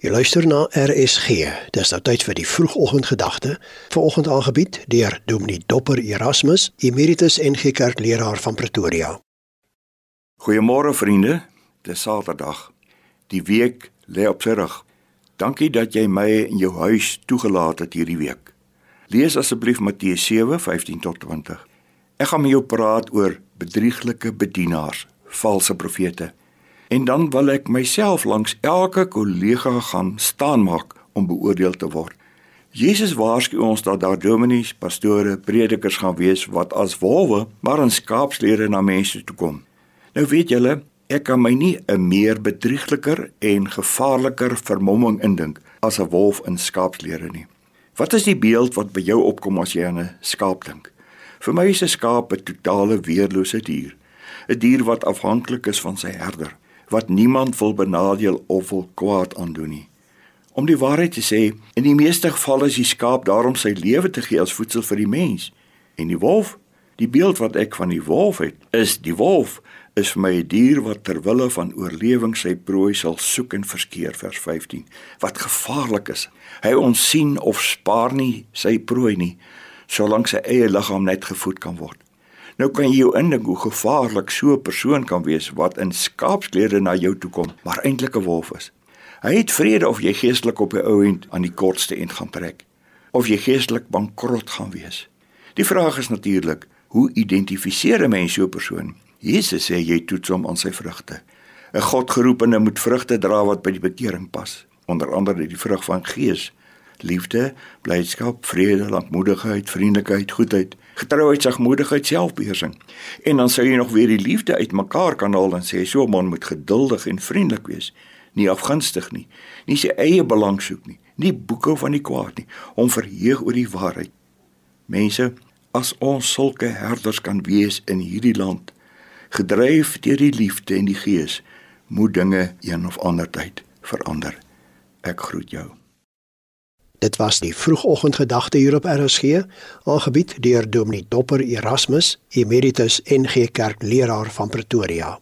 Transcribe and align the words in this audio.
Jy 0.00 0.08
luister 0.08 0.46
na 0.48 0.62
RSG. 0.72 1.42
Dis 1.76 1.90
nou 1.92 1.98
tyd 2.00 2.22
vir 2.24 2.38
die 2.38 2.46
vroegoggendgedagte. 2.48 3.58
Vanoggend 3.92 4.30
aangebied 4.32 4.78
deur 4.88 5.18
Dominee 5.28 5.60
Dopper 5.68 6.00
Erasmus, 6.00 6.70
Emeritus 6.80 7.36
NG 7.36 7.74
Kerkleraar 7.76 8.40
van 8.40 8.56
Pretoria. 8.56 9.10
Goeiemôre 10.40 10.94
vriende. 10.96 11.42
Dis 11.84 12.00
Saterdag. 12.00 12.70
Die 13.28 13.42
week 13.44 13.90
lê 14.08 14.24
op 14.24 14.40
sy 14.40 14.56
rug. 14.56 14.78
Dankie 15.36 15.68
dat 15.68 15.92
jy 15.92 16.06
my 16.08 16.26
in 16.46 16.56
jou 16.56 16.72
huis 16.80 17.18
toegelaat 17.28 17.84
het 17.84 17.92
hierdie 17.92 18.16
week. 18.22 18.54
Lees 19.12 19.36
asseblief 19.36 19.84
Matteus 19.84 20.24
7:15 20.24 21.04
tot 21.04 21.20
20. 21.20 21.60
Ek 22.16 22.32
gaan 22.32 22.40
met 22.40 22.56
jou 22.56 22.62
praat 22.64 23.12
oor 23.12 23.36
bedrieglike 23.60 24.32
bedienaars, 24.32 25.06
valse 25.28 25.76
profete. 25.76 26.32
En 26.90 27.04
dan 27.04 27.28
wil 27.30 27.52
ek 27.54 27.68
myself 27.70 28.24
langs 28.26 28.56
elke 28.66 29.04
kollega 29.06 29.70
gaan 29.80 30.12
staan 30.18 30.64
maak 30.66 30.96
om 31.12 31.26
beoordeel 31.26 31.76
te 31.78 31.86
word. 31.86 32.16
Jesus 32.74 33.12
waarsku 33.14 33.60
ons 33.62 33.82
dat 33.86 34.00
daar 34.02 34.18
dominees, 34.18 34.72
pastore, 34.74 35.36
predikers 35.38 36.00
gaan 36.02 36.16
wees 36.18 36.48
wat 36.50 36.74
as 36.74 36.96
wolwe 36.98 37.44
maar 37.60 37.78
in 37.78 37.94
skaapsklere 37.94 38.66
na 38.68 38.80
mense 38.82 39.22
toe 39.24 39.36
kom. 39.36 39.60
Nou 40.18 40.26
weet 40.26 40.50
julle, 40.50 40.80
ek 41.06 41.28
kan 41.30 41.38
my 41.38 41.52
nie 41.54 41.78
'n 41.86 42.08
meer 42.08 42.42
bedriegliker 42.42 43.30
en 43.38 43.70
gevaarliker 43.70 44.56
vermomming 44.58 45.22
indink 45.22 45.60
as 45.86 46.00
'n 46.00 46.10
wolf 46.10 46.40
in 46.46 46.58
skaapsklere 46.58 47.30
nie. 47.30 47.46
Wat 47.94 48.12
is 48.12 48.24
die 48.24 48.36
beeld 48.36 48.74
wat 48.74 48.92
by 48.92 49.00
jou 49.00 49.22
opkom 49.22 49.58
as 49.58 49.72
jy 49.72 49.86
aan 49.86 49.98
'n 49.98 50.16
skaap 50.20 50.64
dink? 50.64 50.92
Vir 51.38 51.54
my 51.54 51.66
is 51.66 51.82
'n 51.82 51.88
skaap 51.88 52.32
'n 52.32 52.42
totale 52.42 53.00
weerlose 53.00 53.60
dier, 53.60 53.94
'n 54.48 54.58
dier 54.58 54.84
wat 54.84 55.04
afhanklik 55.04 55.66
is 55.66 55.80
van 55.80 55.96
sy 55.96 56.10
herder 56.10 56.58
wat 56.90 57.08
niemand 57.08 57.58
wil 57.58 57.74
benadeel 57.74 58.44
of 58.46 58.70
wil 58.70 58.88
kwaad 58.94 59.36
aandoen 59.38 59.68
nie. 59.68 59.88
Om 60.52 60.66
die 60.66 60.78
waarheid 60.78 61.12
te 61.14 61.22
sê, 61.22 61.54
in 61.78 61.86
die 61.86 61.94
meeste 61.94 62.30
gevalle 62.34 62.66
is 62.66 62.78
die 62.80 62.88
skaap 62.88 63.24
daarom 63.24 63.54
sy 63.54 63.70
lewe 63.78 64.10
te 64.10 64.22
gee 64.26 64.40
as 64.42 64.52
voedsel 64.52 64.82
vir 64.82 65.04
die 65.04 65.10
mens. 65.10 65.52
En 65.94 66.10
die 66.10 66.18
wolf, 66.18 66.56
die 66.98 67.08
beeld 67.08 67.38
wat 67.38 67.56
ek 67.56 67.78
van 67.78 67.94
die 67.94 68.02
wolf 68.02 68.42
het, 68.42 68.58
is 68.74 68.98
die 68.98 69.14
wolf 69.14 69.60
is 69.98 70.12
vir 70.14 70.22
my 70.22 70.32
'n 70.40 70.48
dier 70.48 70.82
wat 70.82 71.04
ter 71.04 71.22
wille 71.22 71.50
van 71.50 71.72
oorlewing 71.74 72.36
sy 72.36 72.54
prooi 72.54 72.94
sal 72.94 73.16
soek 73.18 73.54
en 73.54 73.64
verskeer 73.64 74.14
vers 74.14 74.38
15. 74.38 74.86
Wat 75.20 75.38
gevaarlik 75.38 76.08
is. 76.08 76.28
Hy 76.62 76.74
ons 76.74 77.08
sien 77.10 77.38
of 77.40 77.62
spaar 77.62 78.12
nie 78.12 78.46
sy 78.52 78.78
prooi 78.78 79.16
nie, 79.16 79.38
solank 79.86 80.28
sy 80.28 80.38
eie 80.44 80.68
liggaam 80.68 81.04
net 81.04 81.24
gevoed 81.24 81.58
kan 81.58 81.76
word. 81.76 81.98
Nou 82.56 82.70
kan 82.70 82.90
jy 82.90 82.96
jou 82.96 83.18
indink 83.18 83.44
hoe 83.44 83.56
gevaarlik 83.56 84.30
so 84.30 84.52
'n 84.52 84.62
persoon 84.62 85.04
kan 85.04 85.22
wees 85.22 85.50
wat 85.50 85.78
in 85.78 85.92
skaapsklere 85.92 86.80
na 86.80 86.94
jou 86.94 87.18
toe 87.18 87.30
kom, 87.30 87.50
maar 87.64 87.84
eintlik 87.84 88.16
'n 88.16 88.24
wolf 88.24 88.50
is. 88.56 88.72
Hy 89.20 89.34
het 89.34 89.52
vrede 89.52 89.88
of 89.88 90.00
jy 90.00 90.12
geestelik 90.12 90.60
op 90.60 90.70
die 90.70 90.82
ou 90.82 91.04
end 91.04 91.26
aan 91.30 91.42
die 91.42 91.52
kortste 91.52 91.96
end 91.96 92.12
gaan 92.12 92.30
trek 92.30 92.64
of 93.12 93.26
jy 93.26 93.36
geestelik 93.36 93.88
bankrot 93.88 94.50
gaan 94.50 94.70
wees. 94.70 95.08
Die 95.54 95.66
vraag 95.66 95.98
is 95.98 96.08
natuurlik, 96.08 96.66
hoe 96.86 97.10
identifiseer 97.14 98.04
'n 98.04 98.10
mens 98.10 98.32
so 98.32 98.44
'n 98.44 98.48
persoon? 98.48 98.94
Jesus 99.18 99.70
sê 99.70 99.76
jy 99.76 100.04
toets 100.04 100.28
hom 100.28 100.46
aan 100.46 100.56
sy 100.56 100.72
vrugte. 100.72 101.20
'n 101.72 101.80
Godgeroepene 101.80 102.58
moet 102.58 102.78
vrugte 102.78 103.18
dra 103.18 103.44
wat 103.44 103.62
by 103.62 103.70
die 103.70 103.80
bekering 103.80 104.30
pas, 104.30 104.66
onder 104.86 105.12
andere 105.14 105.46
die 105.46 105.58
vrug 105.58 105.84
van 105.84 106.04
gees, 106.04 106.52
liefde, 107.02 107.54
blydskap, 107.82 108.46
vrede, 108.46 108.88
lankmoedigheid, 108.90 109.70
vriendelikheid, 109.70 110.30
goedheid, 110.30 110.76
getrouheid, 110.94 111.42
sagmoedigheid, 111.42 112.06
selfbeheersing. 112.06 112.74
En 113.22 113.36
dan 113.36 113.48
sou 113.48 113.66
jy 113.66 113.76
nog 113.76 113.90
weer 113.90 114.06
die 114.06 114.20
liefde 114.20 114.56
uitmekaar 114.56 115.16
kan 115.16 115.34
haal 115.34 115.54
en 115.56 115.66
sê 115.66 115.84
so 115.84 116.04
'n 116.04 116.10
man 116.10 116.26
moet 116.26 116.44
geduldig 116.44 117.06
en 117.06 117.20
vriendelik 117.20 117.66
wees, 117.66 117.94
nie 118.32 118.50
afgunstig 118.50 119.10
nie, 119.12 119.26
nie 119.66 119.76
sy 119.76 119.88
eie 119.96 120.24
belang 120.24 120.62
soek 120.62 120.86
nie, 120.86 120.98
nie 121.16 121.32
boeke 121.32 121.76
van 121.76 121.92
die 121.92 122.02
kwaad 122.02 122.36
nie, 122.36 122.46
om 122.74 122.90
verheug 122.90 123.42
oor 123.42 123.52
die 123.52 123.68
waarheid. 123.68 124.10
Mense, 124.86 125.32
as 125.70 125.94
ons 125.98 126.32
sulke 126.32 126.66
herders 126.66 127.20
kan 127.20 127.42
wees 127.42 127.82
in 127.86 127.98
hierdie 127.98 128.36
land, 128.36 128.72
gedryf 129.30 129.98
deur 129.98 130.16
die 130.16 130.32
liefde 130.32 130.74
en 130.74 130.84
die 130.84 130.98
gees, 130.98 131.42
moet 131.86 132.14
dinge 132.14 132.54
een 132.60 132.86
of 132.86 132.98
ander 132.98 133.30
tyd 133.30 133.62
verander. 133.82 134.38
Ek 135.02 135.20
groet 135.20 135.50
jou. 135.50 135.79
Dit 137.00 137.16
was 137.16 137.38
die 137.40 137.56
vroegoggendgedagte 137.56 138.58
hier 138.58 138.74
op 138.74 138.84
RSG, 138.84 139.42
aangebied 139.84 140.34
deur 140.42 140.70
Dominee 140.70 141.06
Dopper 141.08 141.40
Erasmus, 141.40 142.18
Emeritus 142.28 143.00
NG 143.04 143.50
Kerkleraar 143.52 144.30
van 144.30 144.48
Pretoria. 144.48 145.20